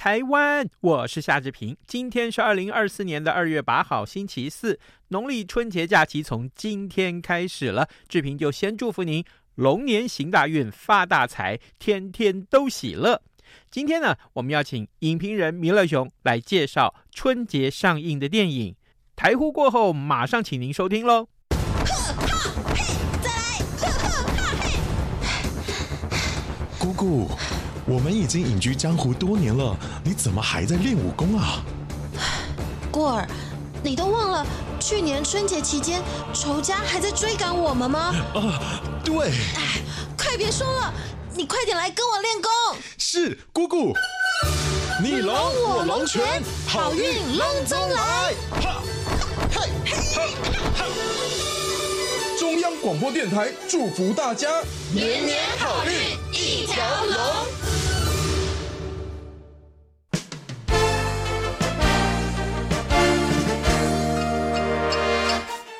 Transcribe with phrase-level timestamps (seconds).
[0.00, 0.66] 台湾！
[0.80, 1.76] 我是夏志平。
[1.86, 4.80] 今天是二零二四年的二月八号，星期四。
[5.08, 9.22] 农历春节假期从今天开始了，志平就先祝福您
[9.56, 13.20] 龙年行大运，发大财，天天都喜乐。
[13.70, 18.74] 今天呢，我们要请影评人弥勒熊来介绍春节上映的电影。
[19.14, 21.28] 台呼过后，马上请您收听喽。
[21.50, 23.58] 呵哈嘿，再来！
[23.76, 24.78] 呵呵哈嘿。
[26.78, 27.28] 姑姑。
[27.90, 31.60] 我们已经隐居江湖多年了，你怎么还在练武功啊？
[32.88, 33.26] 过儿，
[33.82, 34.46] 你都忘了
[34.78, 36.00] 去年春节期间
[36.32, 38.14] 仇家还在追赶我们吗？
[38.32, 39.30] 啊，对。
[39.56, 39.82] 哎，
[40.16, 40.94] 快别说了，
[41.34, 42.48] 你快点来跟我练功。
[42.96, 43.92] 是，姑姑。
[45.02, 48.32] 你龙我龙拳，好运龙中来。
[48.62, 48.82] 哈，
[49.52, 50.28] 嘿，嘿，
[50.76, 50.86] 哈。
[52.38, 54.48] 中央广播电台祝福大家
[54.92, 55.92] 年年好运
[56.32, 57.59] 一条龙。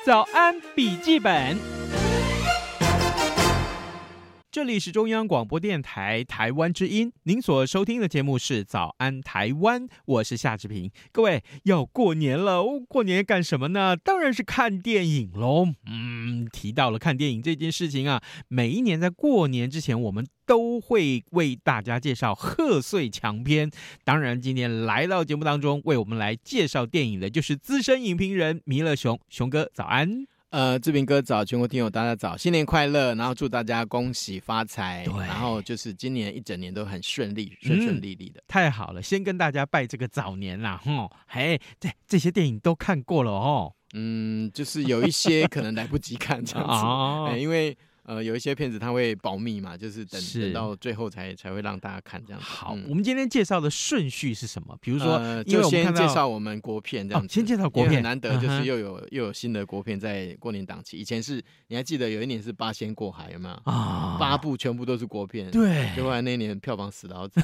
[0.03, 1.80] 早安，笔记本。
[4.51, 10.91] 这里是中央广播电台台湾之音，您所收听的节目是《早安台湾》，我是夏志平。
[11.13, 13.95] 各位要过年了，过年干什么呢？
[13.95, 15.69] 当然是看电影喽。
[15.85, 23.71] 嗯，提到了看电影这件事情啊，每一年在过年之前，我们都会为大家介绍贺岁强片。
[24.03, 30.27] 当然，今天来到节目当中为我们来介绍电影的，就是资深影评人弥勒熊，熊哥，早安。
[30.51, 47.77] 呃，志平哥早，全国听友大家早，新年快乐，然后祝大家恭喜发财，然后就是今年一整年都很顺利，顺顺利利的，太好了，先跟大家拜这个早年啦，吼，嘿，这这些电影都看过了哦，嗯，就是有一些可能来不及看这样子，哦，因为。
[48.03, 52.45] 呃，有一些片子它会保密嘛，就是等等到最后才才会让大家看这样子。
[52.45, 54.75] 好，嗯、我们今天介绍的顺序是什么？
[54.81, 57.27] 比如说，呃、就先介绍我们国片这样子。
[57.27, 60.97] 哦、先介绍国片，难得就是又有、嗯、又有新的国片在过年档期。
[60.97, 63.55] 以前是你还记得有一年是八仙过海有没有？
[63.65, 65.51] 啊，八部全部都是国片。
[65.51, 67.43] 对，后来那年票房死得好惨，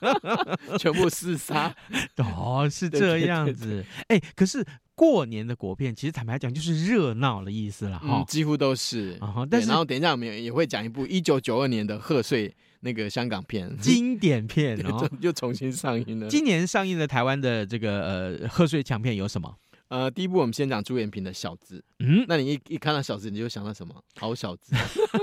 [0.78, 1.74] 全部四杀。
[2.16, 3.84] 哦，是这样子。
[4.08, 4.64] 哎，可是。
[4.98, 9.16] 过年的国片，其实坦白讲就是热闹的意思了哈、嗯，几乎都是。
[9.20, 16.28] Uh-huh, 但是，然后等一下我们也会讲一部一九九二年的贺岁那个香港片，经典片， 然后，就重新上映了。
[16.28, 19.54] 今年上映的台湾的这个呃贺岁强片有什么？
[19.86, 21.82] 呃，第一部我们先讲朱延平的小子。
[22.00, 23.94] 嗯，那你一一看到小子，你就想到什么？
[24.16, 24.74] 好小子。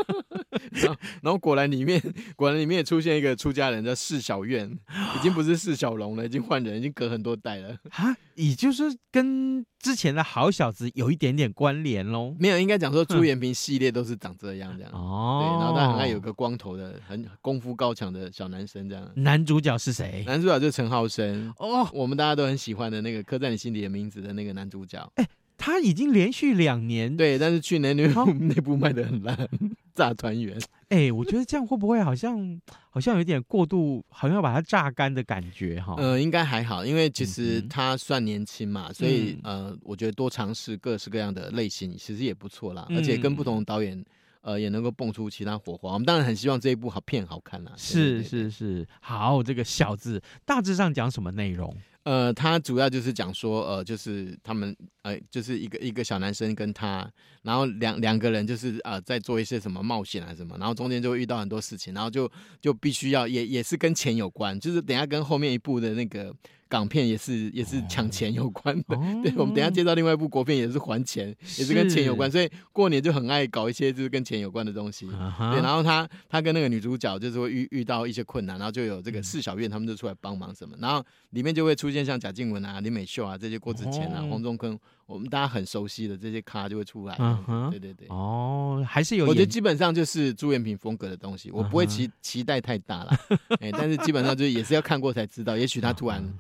[0.72, 2.02] 然后，然后果然里面，
[2.36, 4.70] 果然里面也出现一个出家人叫释小院，
[5.18, 7.78] 已经不是释小龙了，已经换人，已经隔很多代了。
[7.92, 12.36] 哈，也就是跟之前的好小子有一点点关联喽。
[12.40, 14.92] 没有，应该讲说朱延平系列都是长这样这样。
[14.94, 19.10] 哦，对，然后他很爱有个光头的，很功夫高强的小男生这样。
[19.16, 20.24] 男主角是谁？
[20.26, 21.54] 男主角就是陈浩生。
[21.58, 25.12] 哦，我们大家都很喜欢的那个刻在你心底的名字的那个男主角。
[25.16, 25.28] 哎，
[25.58, 29.36] 他已经连续两年对，但是去年那部 那部卖的很烂。
[29.96, 35.96] 炸团圆，哎，我觉得这样会不会好像好像有点过度，好像要把它榨干的感觉哈？
[35.98, 42.86] 呃，应该还好，因为其实他算年轻嘛，嗯、所以呃，我觉得多尝试各式各样的类型，其实也不错啦。
[42.90, 44.04] 嗯、而且跟不同的导演，
[44.42, 45.94] 呃，也能够蹦出其他火花。
[45.94, 47.72] 我们当然很希望这一部好片好看啦。
[47.78, 51.74] 是是是，好，这个小字大致上讲什么内容？
[52.06, 57.08] 呃，他主要就是讲说，呃，就是他们，呃，就是一个一个小男生跟他，
[57.42, 62.32] 然后两两个人就是呃在做一些什么冒险啊什么，然后中间就会遇到很多事情，然后就
[62.62, 66.34] 就必须要也也是跟钱有关，就是等下跟后面一部的那个。
[66.70, 70.80] 港片也是也是抢钱有关的，哦、 对，我们等一下介绍另外一部国片也是。
[70.86, 75.08] 还钱，是也是跟钱有关，所以过年就很爱搞一些就是跟钱有关的东西。
[75.14, 84.78] 啊、对，然后他他跟那个女主角就是会遇遇到一些困难，然后就有这个四小院他们就出来帮忙什么，然后里面就会出现像贾静雯啊、林美秀啊这些郭子乾啊、黄中坑，
[85.08, 87.16] 我们大家很熟悉的这些咖就会出来。
[87.16, 93.18] 啊、对对对，哦，还是有，我觉得基本上就是朱延平风格的东西，我不会期期待太大了，
[93.60, 96.24] 哎，但是基本上就是也是要看过才知道，也许他突然。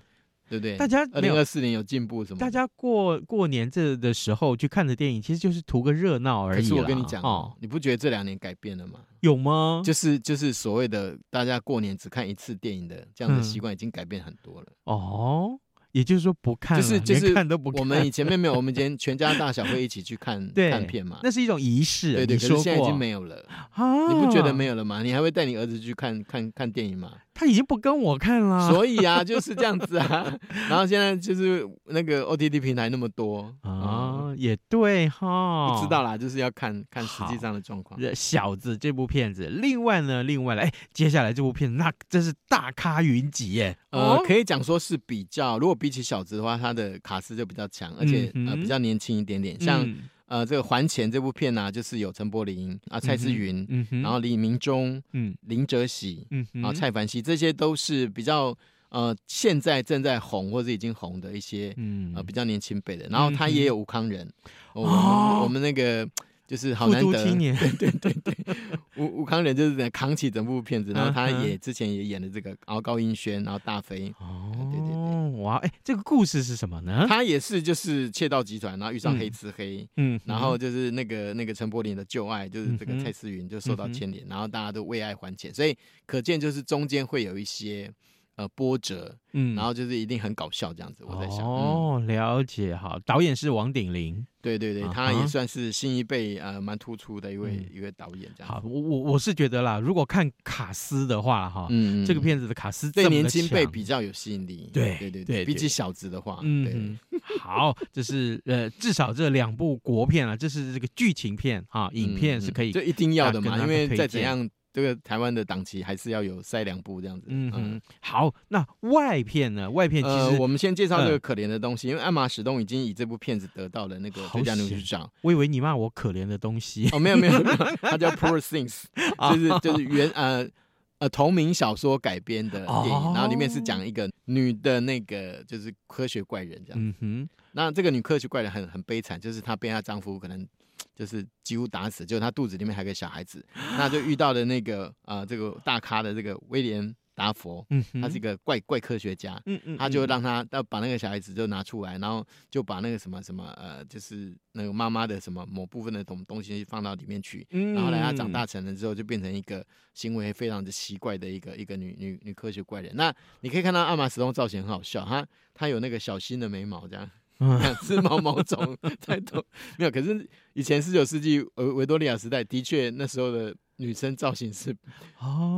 [0.49, 0.77] 对不对？
[0.77, 2.39] 大家二零二四年有进步什么？
[2.39, 6.61] 大家过过年这的时候去看的电影，其实就是图个热闹而已。
[6.61, 8.99] 可是我跟你讲哦，你不觉得这两年改变了吗？
[9.21, 9.81] 有吗？
[9.83, 14.67] 就是就是所谓的大家过年只看一次电影的这样的习惯，已经改变很多了。
[14.85, 15.59] 嗯、哦。
[15.91, 17.79] 也就是说不看，就是就是看都不看。
[17.79, 22.15] 我们以前没有，我们以前全家大小会一起去看 看片嘛，那是一种仪式。
[22.15, 23.37] 对对，可是现在已经没有了。
[23.71, 25.01] 啊，你不觉得没有了吗？
[25.01, 27.13] 你还会带你儿子去看看看电影吗？
[27.35, 28.71] 他已经不跟我看了。
[28.71, 30.35] 所以啊， 就是这样子啊。
[30.67, 35.75] 然后现在就是那个 OTT 平台那么多啊，也对哈。
[35.75, 37.99] 不知道啦，就是要看看实际上的状况。
[38.15, 43.77] 小子这部片子，另外呢，另外来，哎，接下来这部片子那真是大咖云集耶。
[43.91, 49.59] 呃，可以讲说是比较，如果比起小子的话，他的卡斯就比较强，而且、嗯、呃比较年轻一点点。
[49.59, 58.55] 像、嗯、呃这个还钱这部片呢、啊，就是有陈柏霖啊、蔡思芸，嗯、然后李明忠、嗯、林哲喜，嗯，然后蔡凡熙，这些都是比较
[58.89, 63.07] 呃现在正在红或者已经红的一些，嗯呃比较年轻辈的。
[63.09, 64.31] 然后他也有吴康仁，嗯、
[64.73, 66.07] 我们、哦、我们那个。
[66.47, 68.55] 就是好难得， 对对对对，
[68.97, 77.05] 吴吴康仁就是在扛起整部片子，然后他也之前也演了这个，敖高英轩，然后大飞，哦，对对对，哇，哎，这个故事是什么呢？
[77.09, 85.75] 他也是就是窃盗集团，然后遇上黑吃黑，嗯，然后就是那个那个陈柏霖的旧爱，就是这个蔡思芸就受到牵连，然后大家都为爱还钱，所以
[86.05, 87.91] 可见就是中间会有一些。
[88.37, 91.39] 呃，波折，嗯，然后就是一定很搞笑这样子，我在想。
[91.39, 98.51] 哦，了解，好，导演是王鼎林，对对对，他也算是新一辈呃蛮突出的一位一位导演这样。
[98.51, 106.99] 好，我我我是觉得啦，如果看卡斯的话哈，嗯，这个片子的卡司对年轻辈比较有吸引力，对对对对，比起小子的话，嗯，
[107.39, 114.49] 好，这是呃至少这两部国片啊，这是这个剧情片啊，影片是可以，这一定要的嘛，因为再怎样。
[114.75, 117.27] 这个台湾的档期还是要有塞两部这样子。
[117.29, 119.71] 嗯嗯，好，那外片呢？
[119.71, 125.09] 外片其实、呃、我们先介绍这个可怜的东西，呃、因为艾玛史东已经以这部片子得到了那个最佳女主角。
[125.21, 128.83] 我以为你骂我可怜的东西哦，没有没有没有， 它叫 Poor Things，
[129.31, 130.45] 就是就是原呃
[130.97, 136.81] 呃同名小说改编的电影，哦、然后里面是讲一个女的那个就是科学怪人这样。
[136.81, 140.45] 嗯哼，那这个女科学怪人很很悲惨，就是她被她丈夫可能。
[140.95, 143.45] 就是几乎打死，就他肚子里面还有个小孩子，
[143.77, 162.91] 那就遇到了那个啊、呃，这个大咖的这个威廉达佛，嗯，他是一个怪怪科学家，嗯嗯，他就让他要把那个小孩子就拿出来，然后就把那个什么什么呃，就是那个妈妈的什么某部分的东东西放到里面去，然后来他长大成人之后就变成一个行为非常的奇怪的一个一个女女女科学怪人。
[162.95, 167.09] 那你可以看到阿玛史东造型很好笑，他他有那个小新的眉毛这样。
[167.39, 169.43] 两只毛毛虫在动，
[169.77, 169.91] 没有。
[169.91, 174.75] 可是以前十九世纪维维多利亚时代，的确那时候的女生造型是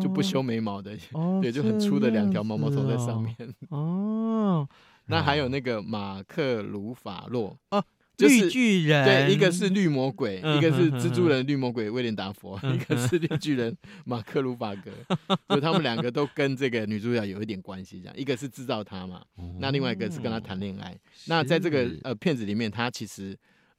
[0.02, 3.36] 就不修眉毛的，哦、对，就很粗的两条毛毛虫在上面。
[3.70, 4.68] 哦，
[5.06, 7.84] 那还有那个马克鲁法洛哦。
[8.18, 9.06] 绿巨人。
[9.06, 13.76] 对，一个是绿魔鬼，一个是蜘蛛人绿魔鬼威廉达佛，一个是绿巨人
[14.06, 14.92] 马克鲁法格，
[15.56, 19.22] 就他们两个都跟这个女主角有一点关系，这样，一个是制造她嘛，
[19.60, 20.98] 那另外一个是跟她谈恋爱。
[21.26, 23.38] 那在这个呃片子里面，她其实。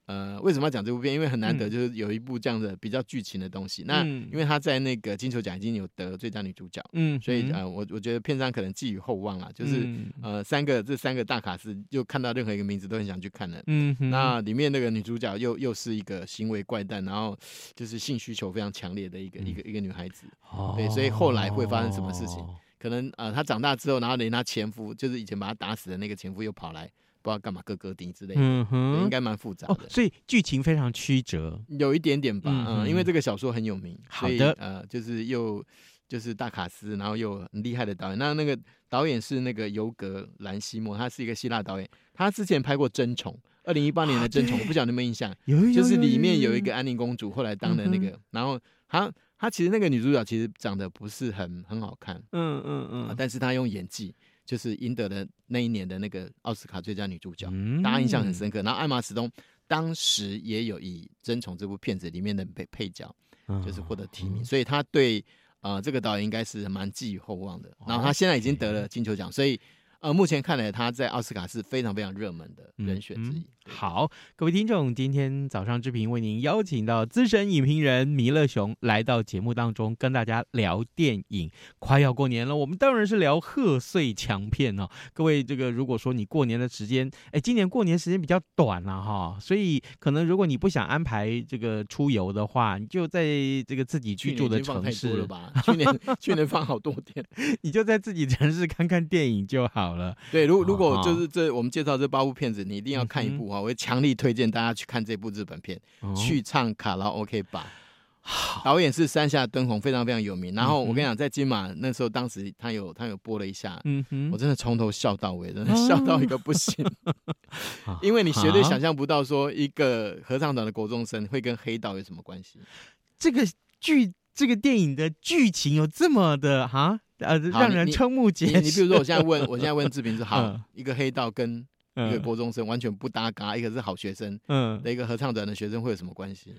[0.09, 1.13] 呃，为什么要讲这部片？
[1.13, 3.83] 因为很难得，就是有一部这样的比较剧情的东西。
[3.83, 13.63] 嗯、那因为他在那个金球奖已经有得最佳女主角，嗯，所以呃，我我觉得片商可能寄予厚望啦，就是、嗯、呃，三个这三个大卡司，就看到任何一个名字都很想去看的。
[13.67, 17.39] 嗯，那里面那个女主角又又是一个行为怪诞，然后
[17.77, 20.27] 就是性需求非常强烈的一个、嗯、一个一个女孩子。
[20.51, 22.43] 哦，对，所以后来会发生什么事情？
[22.79, 26.91] 可能呃，她长大之后，然后连她前夫，就是以前把她打死的那个前夫又跑来。
[27.29, 35.63] 不知道干嘛，哥哥丁之类的，嗯哼，应该蛮复杂的，哦，所以剧情非常曲折，有一点点吧，嗯，嗯，因为这个小说很有名，好的，呃，就是又
[36.09, 38.59] 就是大卡司，然后又很厉害的导演，那那个
[38.89, 43.33] 导演是那个尤格兰西莫，他是一个希腊导演，他之前拍过《争宠》，
[43.65, 48.59] 二零一八年的《争宠》，我不晓得你有没有印象，有，就是里面有一个安妮公主，后来当的那个，嗯、然后
[48.89, 54.15] 他她其实那个女主角其实长得不是很很好看，嗯嗯嗯，但是她用演技。
[54.49, 58.63] 就是赢得了那一年的那个奥斯卡最佳女主角，嗯、大家印象很深刻。
[58.63, 59.31] 然后艾玛史东
[59.67, 63.15] 当时也有以《争宠》这部片子里面的配配角，
[63.63, 65.23] 就是获得提名，哦、所以他对
[65.61, 67.71] 呃这个导演应该是蛮寄予厚望的。
[67.87, 69.61] 然后他现在已经得了金球奖，所以。
[70.01, 73.39] 呃，目前看来，他在奥斯卡是非常非常热门的人选之一。
[73.39, 81.51] 嗯嗯、好，各位听众，今天早上之平为您邀请到资深影评人弥勒熊来到节目当中，跟大家聊电影。
[81.81, 84.89] 快要过年了，我们当然是聊贺岁强片哦。
[85.13, 93.25] 各位，这个如果说你过年的时间，哎，今年过年时间比较短了、啊、哈，所以可能如果你不想安排这个出游的话，你就在
[93.67, 95.53] 这个自己居住的城市了吧？
[95.65, 97.25] 去年 去年放好多天，
[97.63, 99.88] 你就在自己城市看看电影就好。
[99.89, 100.15] 好了。
[100.31, 105.81] 对，如如果就是这我们介绍这八部片子，你一定要看一部哈，我会强力推荐大家去看这部日本片
[106.17, 107.67] 《去唱卡拉 OK 吧》。
[108.63, 110.55] 导演是山下敦弘，非常非常有名。
[110.55, 116.85] 然后我跟你讲，在金马那时候，当时他有他有播了一下，嗯哼，我真的从头笑到尾，真的 笑到一个不行。
[118.03, 122.59] 因为你绝对想象不到，说一个合唱团的国中生会跟黑道有什么关系。
[123.19, 123.47] 这个
[123.81, 128.61] 剧，这个电影的剧情有这么的哈呃，让人瞠目结舌。
[128.61, 136.55] 你比如说，我现在问，我现在问志平是， 好，一个黑道跟一个国中生完全不搭嘎，一个是好学生，嗯，的一个合唱团的学生会有什么关系？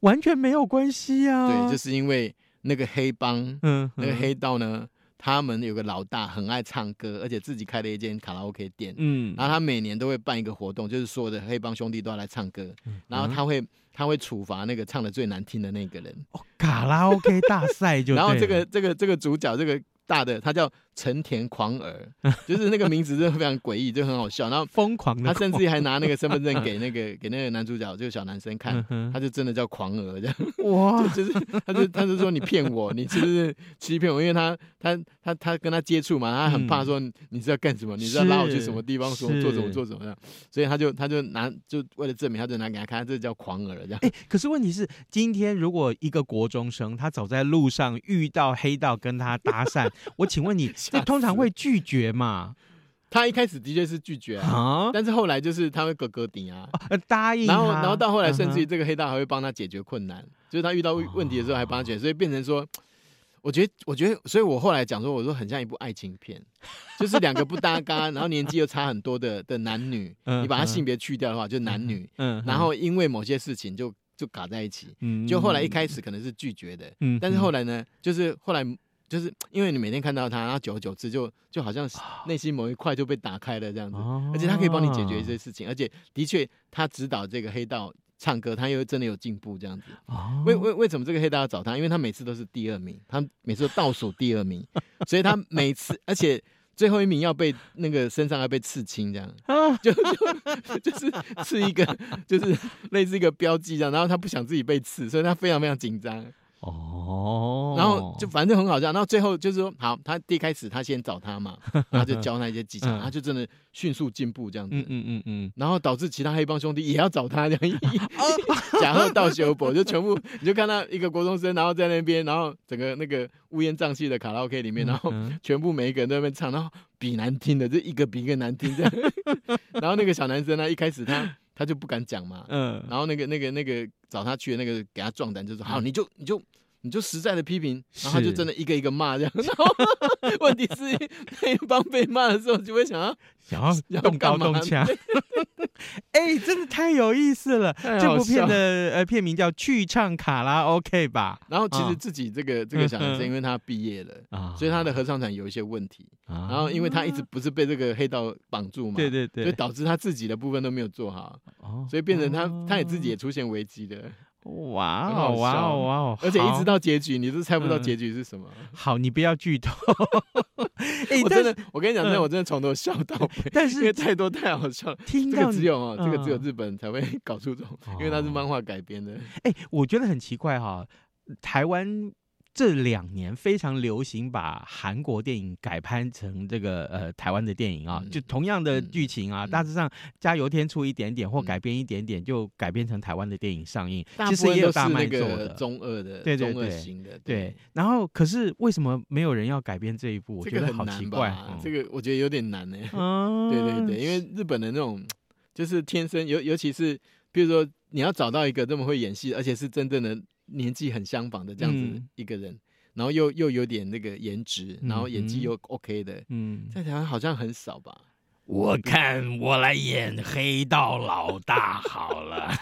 [0.00, 1.48] 完全没有关系啊！
[1.48, 2.32] 对，就是因为
[2.62, 4.86] 那个黑帮，嗯，那个黑道呢，
[5.18, 12.72] 他们有个老大很爱唱歌，而且自己开了一间卡拉 OK 店，嗯，然后他每年都会办一个活动，就是所有的黑帮兄弟都要来唱歌，
[13.08, 19.82] 然后他会他会处罚那个唱的最难听的那个人，哦，卡拉 OK 大赛就， 然后这个这个这个主角这个。
[20.06, 22.08] 大的，它叫成田狂儿，
[22.48, 24.48] 就是那个名字真的非常诡异，就很好笑。
[24.48, 30.34] 然后疯狂的，他甚至还拿那个身份证给 那个给那个男主角，这个小男生看，他就真的叫狂儿这样。
[30.64, 31.32] 哇，就是
[31.66, 34.20] 他就他就说你骗我，你是不是欺骗我？
[34.20, 36.98] 因为他他他他跟他接触嘛，他很怕说
[37.28, 40.16] 你是要干什么，你是要拉我去什么地方说做什么做什么样，
[40.50, 43.98] 所以他就他就拿就为了证明，他就拿给他看，这叫狂儿这样。
[44.02, 49.90] 哎，可是问题是，今天如果一个国中生他走在路上遇到黑道跟他搭讪。
[50.16, 52.54] 我请问你， 这通常会拒绝嘛？
[53.08, 56.68] 他一开始的确是拒绝啊，但是后来就是他会咯咯顶啊，
[57.06, 57.46] 答应。
[57.46, 62.66] 然后，然后到后来，甚至于这个黑道还会帮他解决困难，就是他遇到问题的时候还帮他解决，所以变成说，
[63.40, 66.42] 我觉得，我觉得，所以我后来讲说，我说很像一部爱情片，
[66.98, 72.10] 就是两个不搭嘎，然后年纪又差很多的的男女，你把他性别去掉的话，就男女，
[72.44, 74.88] 然后因为某些事情就就卡在一起，
[75.26, 78.66] 就后来一开始可能是拒绝的，但是后来呢，就是后来。
[79.08, 81.88] 就是因为你每天看到他，然后久而久之就就好像
[82.26, 83.96] 内心某一块就被打开了这样子，
[84.32, 89.84] 而且他可以帮你解决一些事情，而且的确他指导这个黑道唱歌，他又真的有进步这样子。
[90.44, 91.76] 为为为什么这个黑道要找他？
[91.76, 94.66] 因为他每次都是第二名，他每次都倒数第二名，
[95.06, 96.42] 所以他每次而且
[96.74, 99.32] 最后一名要被那个身上要被刺青这样，
[99.82, 101.12] 就就就是
[101.44, 101.84] 刺一个
[102.26, 102.58] 就是
[102.90, 106.26] 类似一个标记这样，然后他不想自己被刺，所以他非常非常紧张。
[106.60, 111.56] 哦，然后就反正很好笑，然后最后就是说，好，他第一开始他先找他嘛，
[111.90, 117.98] 然后就教他一些技巧，他就真的迅速进步这样子，嗯嗯嗯嗯，然后导致其他黑帮兄弟也要找他这样，一
[118.80, 128.92] 假后到修补，就全部你就看到一个国中生，然后在那边，然后整个那个乌烟瘴气的卡拉 OK 里面，然后全部每一个人都在那边唱，然后比难听的，就一个比一个难听这样，
[129.74, 131.36] 然后那个小男生呢，一开始他。
[131.56, 136.40] 他就不敢讲嘛，嗯，然后那个那个那个找他去的那个给他壮胆，就说好，你就你就
[136.82, 139.32] 你就实在的批评，然后他就真的一个一个骂这样。
[139.36, 139.64] 然后
[140.40, 141.08] 问题是
[141.42, 144.86] 那帮被骂的时候，就会想要想要要动刀动枪。
[146.12, 147.74] 哎，真的太有意思了！
[147.82, 148.54] 这部片的
[148.94, 151.38] 呃片名叫《去唱卡拉 OK 吧》。
[151.50, 156.06] 然后其实自己这个这个小男生，因为他毕业了，所以他的合唱团有一些问题。
[156.26, 161.38] 然后因为他一直不是被这个黑道绑住嘛，对对对，所以导致他自己的部分都没有做好，
[161.90, 164.10] 所以变成他他也自己也出现危机的。
[164.74, 166.18] 哇哦哇哦哇哦！
[166.22, 168.46] 而且一直到结局，你都猜不到结局是什么。
[168.72, 169.70] 好，你不要剧透。
[171.24, 173.50] 我真的，我跟你讲，真的，我真的从头笑到尾。
[173.52, 179.18] 但是因为太多太好笑了，这个只有哦，这个只有日本才会搞出这种，因为它是漫画改编的。
[179.42, 180.86] 哎，我觉得很奇怪哈，
[181.40, 182.12] 台湾。
[182.56, 194.02] 这两年非常流行把韩国电影改拍成这个呃台湾的电影啊，就同样的剧情啊，大致上加油添醋一点点或改编一点点，就改编成台湾的电影上映。
[194.30, 197.56] 其实也有大卖座的，中二的，对对对，对。
[197.74, 200.38] 然后可是为什么没有人要改编这一部？
[200.38, 201.36] 我觉得好奇怪。
[201.62, 202.78] 这个我觉得有点难 呢。
[203.50, 205.04] 对对对，因为日本的那种
[205.52, 206.98] 就是天生尤尤其是
[207.30, 210.18] 比如说你要找到一个这么会演戏，而且是真正的。
[210.46, 212.60] 年纪很相仿的这样子一个人，嗯、
[212.94, 218.00] 然后又又有点那个颜值，然后演技又 OK 的，嗯，在台湾好像很少吧？
[218.46, 222.52] 我看我来演黑道老大好了。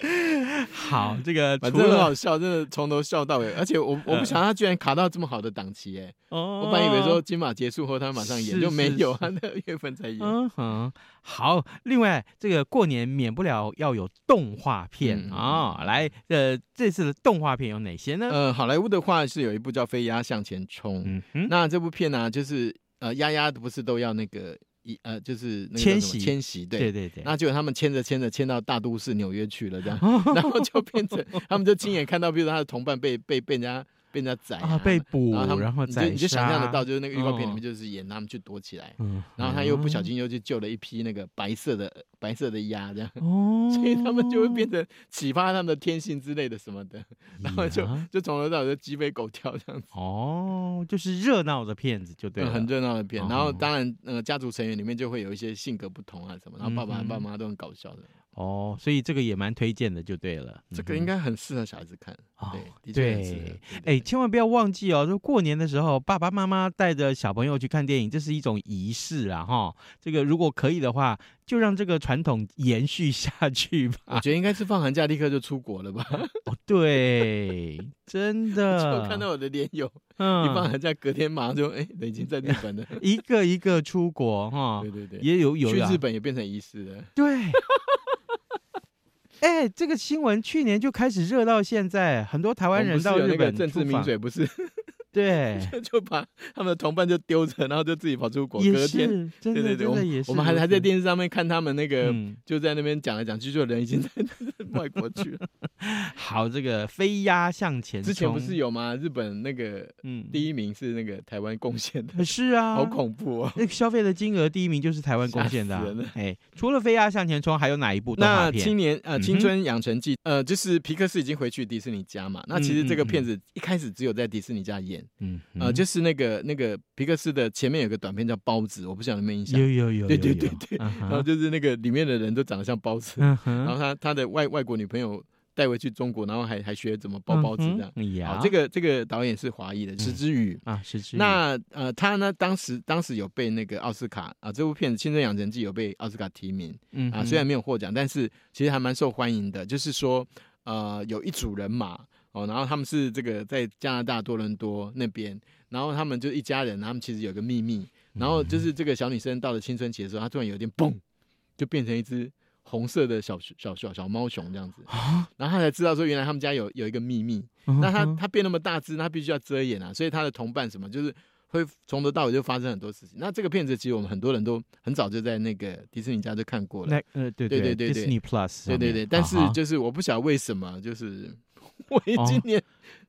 [0.72, 10.18] 好，这个反正很好笑，真的从头笑到尾，而且我我不想他居然卡到这么好的档期，哎，我本来以为说金马结束后他马上演，就没有，他那月份才演。
[10.22, 18.30] 嗯哼，好，另外这个过年免不了要有动画片啊，来，呃，这次的动画片有哪些呢？
[18.30, 21.04] 呃，好莱坞的话是有一部叫《飞鸭向前冲》，
[21.34, 24.56] 嗯那这部片呢，就是呃，丫丫不是都要那个。
[24.82, 29.98] 一呃，就是那个迁徙迁徙，对对对对，那结果他们迁着迁着迁到大都市纽约去了，这样，
[30.34, 47.02] 然后就变成他们就亲眼看到，比如说他的同伴被被被人家被人家宰啊，被捕，然后他们然后你就你就想象得到，就是那个预告片里哦面就是演他们去躲起来，嗯，然后他又不小心又去救了一批那个白色的白色的鸭，这样，哦，所以他们就会变成启发他们的天性之类的什么的，
[47.40, 49.88] 然后就就从头到尾就鸡飞狗跳这样子。
[49.94, 58.02] 哦，就是热闹的片子就对很热闹的片，哦然后当然，呃，家族成员里面就会有一些性格不同啊什么，然后爸爸和爸妈都很搞笑的，
[58.40, 60.58] 哦，所以这个也蛮推荐的，就对了。
[60.72, 62.52] 这个应该很适合小孩子看，哦
[62.84, 63.60] 对，的确。
[63.84, 65.06] 哎，千万不要忘记哦！
[65.06, 69.44] 就过年的时候，爸爸妈妈带着小朋友去看电影，这是一种仪式啊！
[69.44, 73.96] 哈，这个如果可以的话，就让这个传统延续下去吧。
[74.06, 76.02] 我觉得应该是放寒假立刻就出国了吧？
[76.46, 78.80] 哦，对，真的。
[79.02, 82.86] 就看到我的连友，一放嗯，寒假隔天马上就哎，人已经在日本了。
[83.02, 87.04] 一个一个出国哈对，对对，也有有啊去日本也变成仪式了。
[87.14, 87.36] 对。
[89.40, 94.48] 哎，这个新闻去年就开始热到现在，很多台湾人到日本政治名嘴，不是
[95.12, 96.24] 对， 就把
[96.54, 98.62] 他们的同伴就丢着，然后就自己跑出国。
[98.62, 104.08] 也隔天，是真的对对对，我们真的也是我们还还在电视上面看他们那个，嗯 就在那边讲来讲去，就人已经在
[104.72, 105.46] 外国去了。
[106.16, 108.96] 好，这个飞鸭向前冲，之前不是有吗？
[108.96, 113.52] 日本那个嗯第一名是那个台湾贡献的，是啊，好恐怖哦。
[113.56, 115.78] 那个消费的金额第一名就是台湾贡献的。
[116.14, 118.80] 哎，除了《飞鸭向前冲》，还有哪一部动画那青？
[118.80, 122.42] 年呃青春养成记呃就是皮克斯已经回去迪士尼家嘛。
[122.46, 129.68] 那其实这个片子一开始只有在迪士尼家演，嗯，呃就是那个那个皮克斯的前面有个短片叫包子，我不晓得有没有印象有。
[129.68, 138.26] 有有，对对对对嗯然后就是那个里面的人都长得像包子，嗯然后，他他的外外国女朋友带回去中国，然后还还学怎么包包子这样。
[138.26, 140.58] 好，这个这个导演是华裔的石之宇。
[140.64, 146.74] 啊是是，那呃，他呢，当时当时有被那个奥斯卡啊，这部片子《青春养成记》有被奥斯卡提名
[147.12, 149.66] 啊，虽然没有获奖，但是其实还蛮受欢迎的。
[149.66, 150.26] 就是说，
[150.64, 152.00] 呃，有一组人马
[152.32, 160.94] 哦，然后他们是这个在加拿大多伦多那边，然后他们就一家人，他们其实有个秘密，然后就是这个小女生到了青春期的时候，她突然有点嘣，
[161.56, 162.30] 就变成一只
[162.62, 164.82] 红色的小小小小猫熊这样子，
[165.36, 167.44] 然后她才知道说，原来他们家有有一个秘密。
[167.66, 171.14] 那他嗯哼他变那么大只，他必须要遮掩啊，所以他的同伴什么就是
[171.46, 173.16] 会从头到尾就发生很多事情。
[173.20, 179.06] 那这个片子其实我们很多人都很早就在那个迪士尼家就看过了，那呃对对对对对 Disney Plus 对对对。
[179.06, 181.32] 但是就是我不晓得为什么，就是
[181.90, 182.62] 我哦今年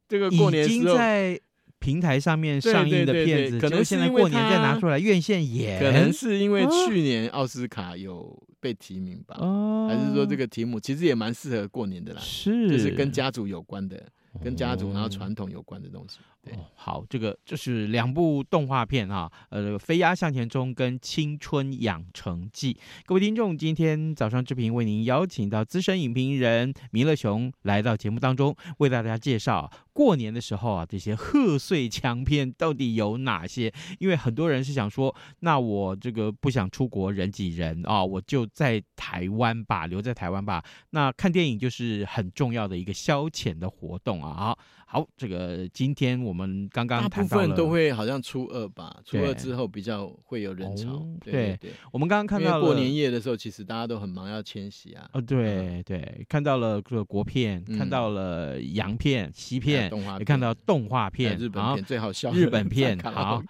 [0.07, 1.39] 这个过年已经在
[1.79, 12.69] 平台上面上映的对对对对片子，可能现在过年再拿出来院线演，可能是因为啊去年奥斯卡有被提名吧，哦，还是说这个题目其实也蛮适合过年的啦，是。
[12.69, 14.03] 就是跟家族有关的，
[14.43, 16.19] 跟家族然后哦传统有关的东西。
[16.43, 22.73] 对，哦，好，这个就是两部动画片啊，呃，《飞鸭向前冲》跟《青春养成记》。
[23.05, 33.73] 各位听众，今天早上志平为您邀请到资深影评人弥勒熊来到节目当中，为大家介绍过年的时候啊，这些贺岁强片到底有哪些？
[33.99, 40.63] 因为很多人是想说，那我这个不想出国人挤人啊，我就在台湾吧，留在台湾吧。
[40.91, 44.57] 那看电影就是很重要的一个消遣的活动啊。
[44.91, 51.15] 好，这个今天我们刚刚大部谈到了分都会好像初二吧，初二之后比较会有人潮哦。
[51.23, 55.09] 对对对，我们刚刚看到过年夜的时候，其实大家都很忙，要迁徙啊。
[55.13, 63.41] 哦，对对，看到了这个国片，嗯看到了洋片、西片有，动画也看到片动画片，日本片最好笑的，日本片好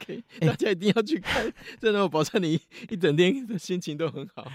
[0.41, 1.51] 大家一定要去看，
[1.81, 4.47] 真的，我保证你一整天的心情都很好。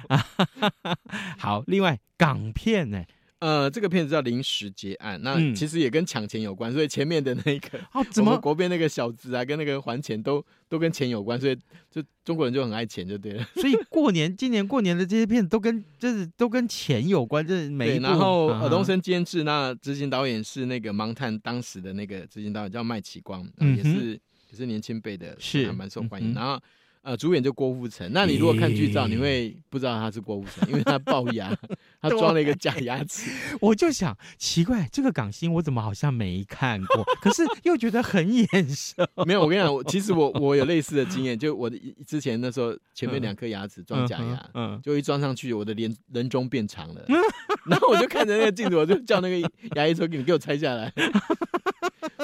[1.37, 3.03] 好，另外港片呢，
[3.39, 11.55] 呃，这个片子叫《临时结案》，那嗯其实也跟抢钱有关，所以前面的那个哦，怎么国边那个小子啊，跟那个还钱都都跟钱有关，所以
[11.91, 13.47] 就中国人就很爱钱，就对了。
[13.57, 18.05] 所以过年今年过年的这些片子都跟就是都跟钱有关，就是每，一部。
[18.05, 24.19] 然后尔冬升监制，那执行导演是那个《盲探》当时的那个执行导演叫麦启光，也是
[24.51, 26.33] 也是年轻辈的，是还蛮受欢迎。
[26.33, 26.59] 然后
[27.07, 28.11] 呃，主演就郭富城。
[28.13, 31.57] 那你如果看剧照，你会不知道他是郭富城，因为他龅牙，
[32.03, 33.31] 他装了一个假牙齿。
[33.63, 39.07] 我就想奇怪，这个港星我怎么好像没看过，可是又觉得很眼熟。
[39.25, 44.51] 没有，我跟你讲，我其实我我有类似的经验，就我的之前那时候前面两颗牙齿装假牙。
[44.55, 47.05] 嗯，嗯就一装上去，我的脸人中变长了，
[47.67, 50.93] 然后我就看着那个镜子，我就叫那个牙医说：“你给我拆下来。”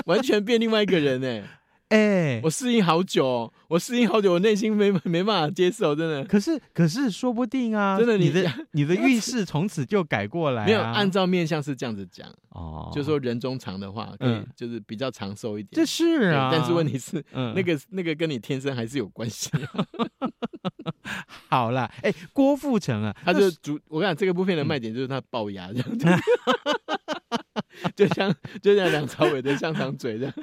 [0.06, 1.44] 完全变另外一个人哎、
[1.92, 15.70] 哎、我适应好久、哦，我适应好久，我内心没没办法接受，真的可是可是说不定啊，真的你你的 你的运势从此就改过来、啊，没有按照面相是这样子讲，哦，就是说人中长的话，可以嗯就是比较长寿一点。
[15.72, 19.50] 这是啊，但是问题是，嗯那个那个跟你天生还是有关系。
[21.50, 26.06] 好啦，哎、郭富城啊， 他就主，我跟你讲，这个部片的卖点就是他龅牙这样子。
[27.96, 30.34] 就像就像梁朝伟的香肠嘴这样。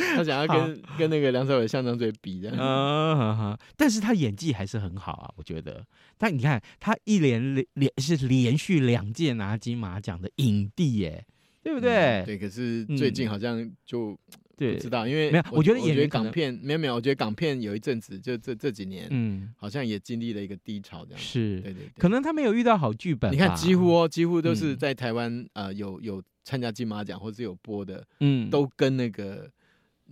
[0.00, 5.84] 他想要跟跟那个梁朝伟像张嘴比的，嗯，但是他演技还是很好啊，我觉得。
[6.18, 11.24] 但你看他一连连连是连续两届拿金马奖的影帝耶，
[11.62, 12.22] 对不对？
[12.22, 14.18] 嗯、对，可是最近好像就
[14.56, 23.32] 不知道，因为没有，我觉得演员港片没有没有，我觉得港片有一阵子就这这几年，嗯，好像也经历了一个低潮，这样是，对对，可能他没有遇到好剧本。
[23.32, 29.50] 你看，几乎哦，几乎都是在台湾呃有有参加金马奖或者有播的，嗯，都跟那个。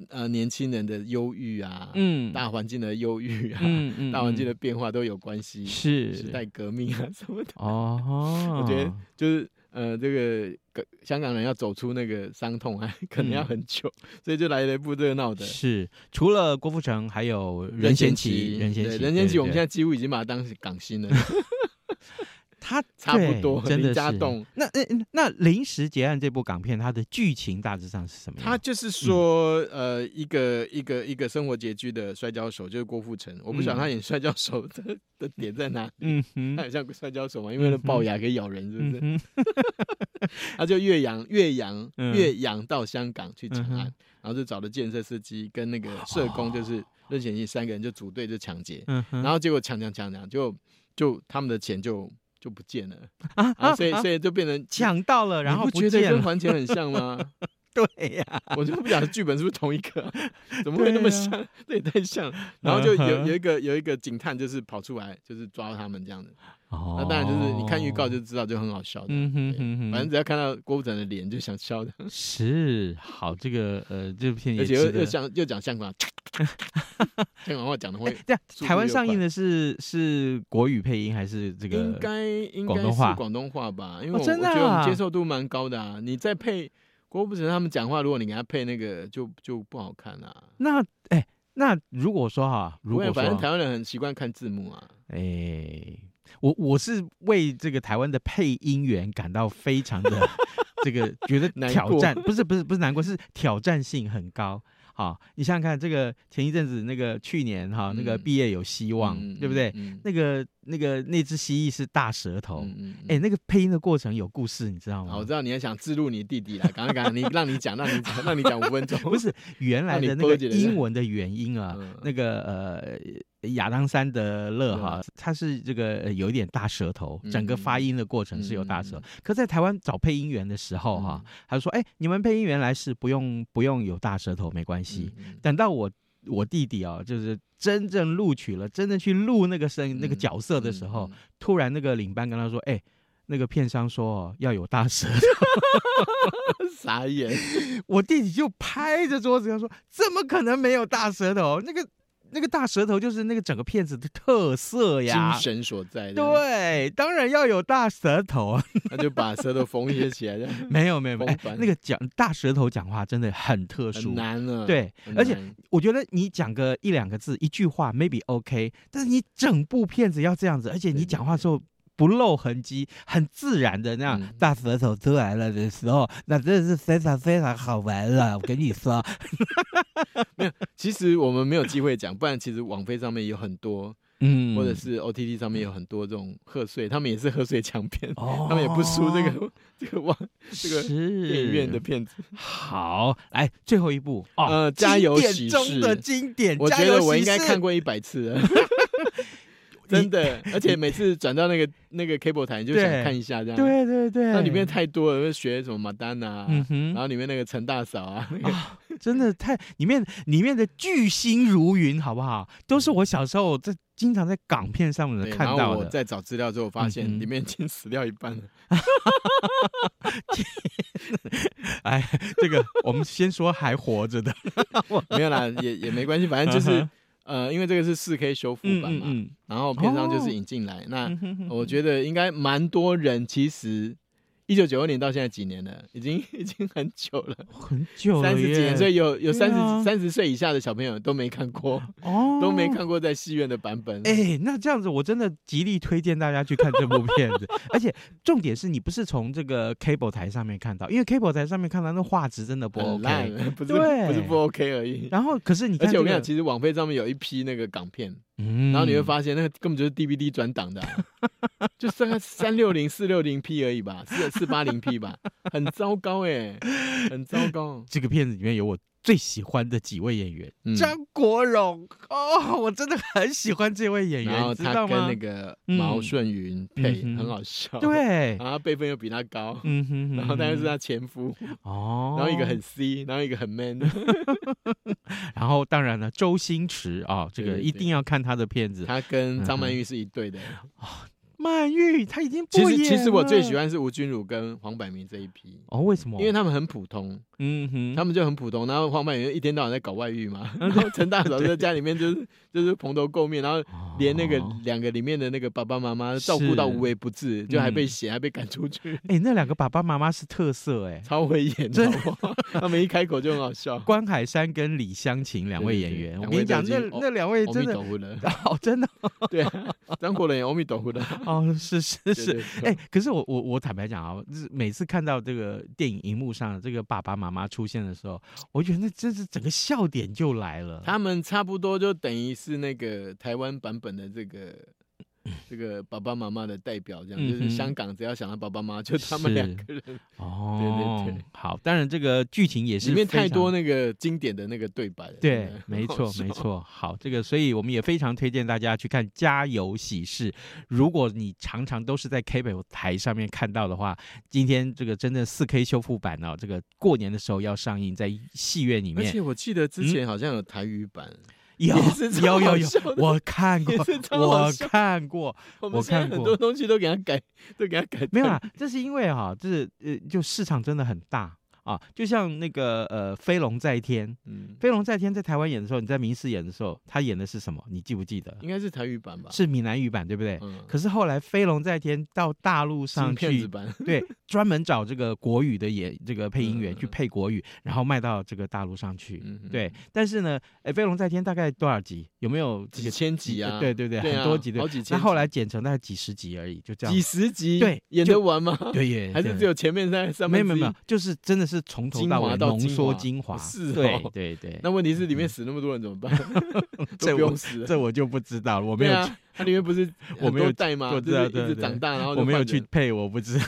[0.09, 6.15] 呃，年轻人的忧郁啊，嗯，大环境的忧郁啊，嗯嗯，大环境的变化都有关系，是。
[6.15, 7.51] 时代革命啊什么的。
[7.57, 13.93] 哦，我觉得就是呃，这个香港人要走出那个伤痛，还可能要很久，
[14.25, 15.45] 所以就来了一部热闹的。
[15.45, 21.09] 是，除了郭富城，还有任贤齐，任贤齐，任贤齐，我们现在几乎已经把他当港星了。
[22.61, 24.19] 他差不多，真的是。
[24.55, 28.45] 那那那临时结案这部港片，它的剧情大致上是什么样？
[28.45, 33.39] 他就是说，呃，一个一个一个生活拮据的摔跤手，就是郭富城。
[33.45, 35.93] 我不晓得他演摔跤手的的点在哪里。
[36.01, 39.21] 嗯哼， 他很像摔跤手嘛，因为那龅牙可以咬人，是不是？
[40.59, 48.85] 他就越洋越洋越洋到香港去抢案，然后就找了建设司机跟那个社工，就是任贤齐三个人就组队就抢劫。
[49.11, 50.55] 然后结果抢抢抢抢，就
[50.97, 52.13] 就他们的钱就。
[52.41, 52.97] 就不见了
[53.35, 53.75] 啊， 啊！
[53.75, 57.19] 所以所以就变成抢到了，然后不觉得跟还钱很像吗？
[57.97, 60.13] 对呀、啊， 我就不晓得剧本是不是同一个，
[60.65, 61.31] 怎么会那么像？
[61.67, 62.33] 这也、啊、太像。
[62.61, 66.35] 然后就有有一个有一个警探，就是跑出来，就是抓他们这样子。
[66.69, 69.07] 哦，那当然就是你看预告就知道，就很好笑的。
[69.09, 71.91] 嗯哼哼哼，反正只要看到郭富城的脸就想笑的。
[72.11, 75.91] 是，好，这个呃，这部片也而且又又讲又讲香港，
[77.47, 78.15] 香港话讲的会。
[78.27, 81.79] 对啊，台湾上映的是是国语配音还是这个？
[81.79, 85.99] 应该应该是广东话吧，因为我觉得我们接受度蛮高的啊。
[86.03, 86.71] 你再配
[87.09, 90.45] 郭富城他们讲话，如果你给他配那个，就就不好看啊。
[90.59, 95.99] 那哎，那如果说哈，如果反正台湾人很习惯看字幕啊，哎。
[96.41, 100.29] 我我是为这个台湾的配音员感到非常的
[100.85, 104.63] 这个觉得挑战，不是不是不是难过，是挑战性很高。
[104.93, 109.73] 好，你想想看，这个前一阵子那个去年哈，那个毕业有希望，对不对？
[110.05, 112.65] 那个那个那只蜥蜴是大舌头，
[113.09, 115.17] 哎，那个配音的过程有故事，你知道吗？
[115.17, 118.99] 我知道你还想置入你弟弟了，刚刚你让你讲，让你讲，让你讲五分钟。
[119.03, 122.99] 不是原来的那个英文的原因啊，那个呃。
[123.55, 129.03] 亚当·山德勒哈，他是这个有一点大舌头，整个发音的过程是有大舌头。
[129.23, 135.89] 可在台湾找配音员的时候哈，他说：“哎，你们配音员来是，不用不用有大舌头，没关系。”等到我
[136.27, 142.83] 我弟弟啊，就是真正录取了，真正去录那个声那个角色的时候，突然那个领班跟他说：“哎，
[143.27, 145.15] 那个片商说要有大舌头。
[146.77, 147.37] ”傻眼！
[147.87, 151.61] 我弟弟就拍着桌子他说：“怎么可能没有大舌头？
[151.65, 151.89] 那个。”
[152.31, 156.13] 那个大舌头就是那个整个片子的特色呀，精神所在。
[156.15, 160.49] 对，当然要有大舌头啊， 那就把舌头缝一些起来。
[160.69, 164.67] 没有没有没有，那个讲大舌头讲话真的很特殊，很难啊。
[164.67, 165.37] 对，而且
[165.71, 171.61] 我觉得你讲个一两个字，一句话 maybe OK，但是你整部片子要这样子，而且你讲话的时候。
[171.99, 178.35] 不露痕迹，很自然的那样，大舌头出来了的时候，嗯、那真的是非常非常好玩了。
[178.39, 179.05] 我跟你说，
[180.39, 190.17] 没有，其实我们没有机会讲，不然其实网飞上面有很多，嗯，或者是 OTT 上面有很多这种贺岁，他们也是贺岁强片，哦、他们也不输这个 这个网
[190.53, 191.01] 这个电
[191.45, 192.13] 影院的片子。
[192.37, 198.41] 好，来最后一部，哦、呃，加油喜事中的经典，我觉得我应该看过一百次了。
[199.89, 203.57] 真的， 而且每次转到那个那个 cable 台，你就想看一下这样。
[203.57, 208.29] 对对对，那里面太多了，学什么马丹娜，然后里面那个陈大嫂啊，
[209.01, 212.49] 真的太里面里面的巨星如云，好不好？
[212.67, 215.59] 都是我小时候在经常在港片上面看到的。
[215.59, 218.43] 然后我在找资料之后，发现里面已经死掉一半了。
[221.83, 222.03] 哎，
[222.37, 224.35] 这个我们先说还活着的，
[225.11, 226.87] 没有啦，也也没关系，反正就是。
[227.29, 233.97] 呃，因为这个是四 K 修复版嘛，嗯嗯嗯、然后片商就是引进来，哦、那我觉得应该蛮多人其实。
[234.49, 235.85] 一九九二年到现在几年了？
[235.93, 244.01] 已经 已经很久了，很久了，三十几年，所以有有三十三十岁以下的小朋友都没看过，哦，都没看过在戏院的版本。
[244.07, 255.09] 哎、欸，那这样子我真的极力推荐大家去看这部片子， 而且重点是你不是从这个 cable 台上面看到，因为 cable 台上面看到那画质真的不 OK，不是不是不 OK 而已。
[255.13, 258.17] 然后可是你而且我跟你讲，其实网飞上面有一批那个港片。
[258.39, 261.05] 嗯，然后你会发现那个根本就是 DVD 转档的、啊，
[261.77, 265.17] 就大概三六零、四六零 P 而已吧，四四八零 P 吧，
[265.53, 266.59] 很糟糕哎、欸，
[267.11, 267.85] 很糟糕。
[267.91, 270.75] 这个片子里面有我最喜欢的几位演员，嗯。
[270.75, 271.89] 张国荣。
[272.11, 274.97] 哦， 我真的很喜欢这位演员，然后你知道吗？
[275.01, 283.79] 他跟那个毛顺云配嗯很好笑，，对，然后辈分又比他高，嗯哼哼然后他又是他前夫，哦，然后一个很 C，然后一个很 man，
[285.35, 288.85] 然后当然了，周星驰啊、哦，这个一定要看他的片子。
[288.85, 290.39] 他跟张曼玉是一对的。
[291.37, 296.19] 曼玉他已经其不演实其实我最喜欢是吴君如跟黄百鸣这一批，哦，为什么？
[296.21, 298.67] 因为他们很普通，嗯哼，他们就很普通。
[298.67, 303.63] 然后黄百鸣一天到晚在搞外遇嘛， 然后陈大嫂在家里面就是 就是蓬头垢面，然后
[303.99, 312.35] 连那个哦两个里面的那个爸爸妈妈照顾到无微不至，就还被嗯嫌，还被赶出去，哎，那两个爸爸妈妈是特色哎，超会演，真好不好？
[312.61, 313.79] 他们一开口就很好笑。
[313.81, 317.75] 关海山跟李湘琴两位演员，我跟你讲，那那两位真的
[318.45, 318.89] 哦，真的？
[319.31, 319.53] 对啊，
[320.01, 322.33] 张国荣也阿弥陀佛了，哦，是是是。
[322.61, 328.21] 对，哎、可是我我我坦白讲啊，就是每次看到这个电影荧幕上这个爸爸妈妈妈出现的时候，
[328.53, 330.83] 我觉得那真是整个笑点就来了。
[330.85, 334.55] 他们差不多就等于是那个台湾版本的这个
[335.49, 339.83] 这个爸爸妈妈的代表，这样、嗯就是香港只要想到爸爸妈妈，就他们两个人，
[340.17, 340.59] 哦，
[341.07, 345.15] 对对对好，当然这个剧情也是里面太多那个经典的那个对白了。
[345.21, 346.65] 对没错，没错。
[346.67, 350.31] 好，这个，所以我们也非常推荐大家去看《家有喜事》。
[350.69, 353.97] 如果你常常都是在 cable 台上面看到的话，
[354.29, 361.09] 今天这个真正四 K 修复版呢、哦，这个过年的时候要上映，在戏院里面而且我记得之前好像有台语版，
[361.59, 361.77] 有
[362.23, 363.75] 有有有我看过
[364.11, 365.37] 我看过。
[365.61, 367.21] 我们现在看过很多东西都给他改，
[367.57, 368.09] 都给他改。
[368.11, 371.37] 没有啊，这是因为哈、就是呃，就市场真的很大
[371.69, 377.63] 啊，就像那个呃，飞龙在天，嗯，飞龙在天在台湾演的时候，你在明视演的时候，他演的是什么？
[377.71, 378.35] 你记不记得？
[378.41, 379.31] 应该是台语版吧？
[379.31, 380.39] 是闽南语版，对不对？
[380.41, 389.21] 嗯，可是后来飞龙在天到大陆上去子，版，对， 专门找这个国语的演这个配音员去配国语，然后卖到这个大陆上去。
[389.25, 392.09] 嗯嗯对，但是呢，哎，飞龙在天大概多少集？
[392.21, 393.61] 有没有几千集啊？
[393.61, 394.61] 对对对，很多集的。
[394.61, 394.95] 好几千集。
[394.95, 396.95] 那后来剪成大概几十集而已，就这样。
[396.95, 398.57] 几十集，对演得完吗？
[398.73, 400.31] 对演，还是只有前面那三？
[400.31, 403.37] 没有没有没有，就是真的是从头到尾浓缩精华。
[403.39, 403.73] 是哦
[404.13, 406.11] 对 对对，那问题是里面死那么多人怎么办？
[406.99, 407.67] 这不用死了。
[407.67, 409.89] 这我就不知道了，我没有去，对啊，它里面不是
[410.21, 410.91] 我没有很多代吗？
[410.93, 412.45] 我知就是一直道对对长大，然后就我没有。
[412.45, 413.45] 去配，我不知道，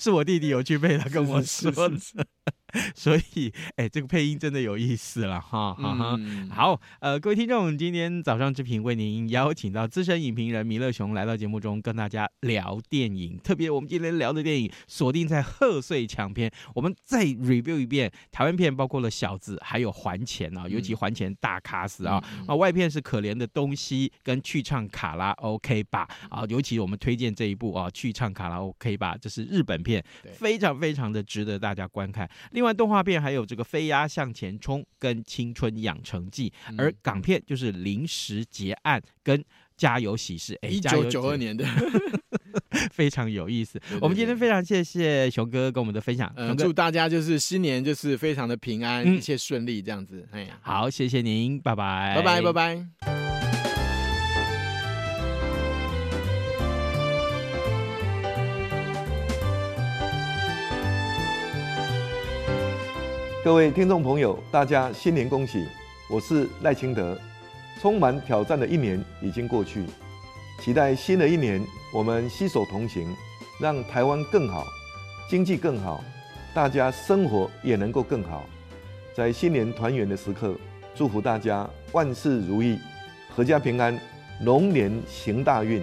[0.00, 2.26] 是我弟弟有去配，他跟我是说是是的。
[2.94, 6.16] 所以，哎，这个配音真的有意思了哈，哈哈。
[6.18, 13.38] 嗯，好，呃，各位听众，今天早上之平为您邀请到资深影评人弥勒熊来到节目中，跟大家聊电影。
[13.42, 22.22] 特别我们今天聊的电影锁定在贺岁强片，我们再 review 一遍台湾片，包括了小子，还有还钱啊，尤其还钱大卡死啊。
[22.38, 32.28] 嗯啊，外片是可怜的东西跟去唱卡拉 OK 吧啊，尤其我们推荐这一部啊，去唱卡拉 OK 吧，这是日本片，非常非常的值得大家观看。
[32.60, 39.38] 另外，动画片还有这个《飞鸭向前冲》跟《青春养成记》，嗯而港片就是《临时结案》跟
[39.78, 40.52] 《家有喜事》。
[40.60, 41.64] 哎，一九九二年的，
[42.92, 43.78] 非常有意思。
[43.88, 50.28] 对我们今天非常谢谢熊哥跟我们的分享，祝大家就是新年就是非常的平安，嗯一切顺利这样子。
[50.30, 53.29] 哎，好，谢谢您，拜拜，拜拜，拜拜。
[63.42, 65.66] 各位听众朋友，大家新年恭喜！
[66.10, 67.18] 我是赖清德。
[67.80, 69.86] 充满挑战的一年已经过去，
[70.60, 71.58] 期待新的一年
[71.90, 73.16] 我们携手同行，
[73.58, 74.66] 让台湾更好，
[75.30, 76.04] 经济更好，
[76.52, 78.44] 大家生活也能够更好。
[79.16, 80.54] 在新年团圆的时刻，
[80.94, 82.78] 祝福大家万事如意，
[83.34, 83.98] 阖家平安，
[84.42, 85.82] 龙年行大运。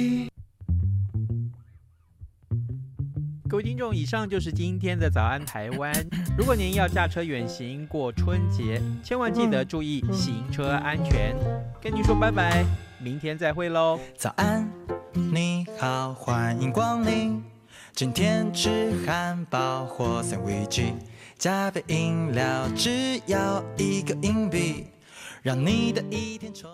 [3.51, 5.93] 各位听众，以上就是今天的早安台湾。
[6.37, 11.35] 如果您要驾车远行过春节，千万记得注意行车安全。
[11.81, 12.63] 跟您说拜拜，
[12.97, 13.99] 明天再会喽。
[14.15, 14.65] 早安，
[15.13, 17.43] 你好，欢迎光临。
[17.93, 20.83] 今天吃汉堡或三明治，
[21.37, 24.87] 加杯饮料只要一个硬币，
[25.41, 26.71] 让你的一天充。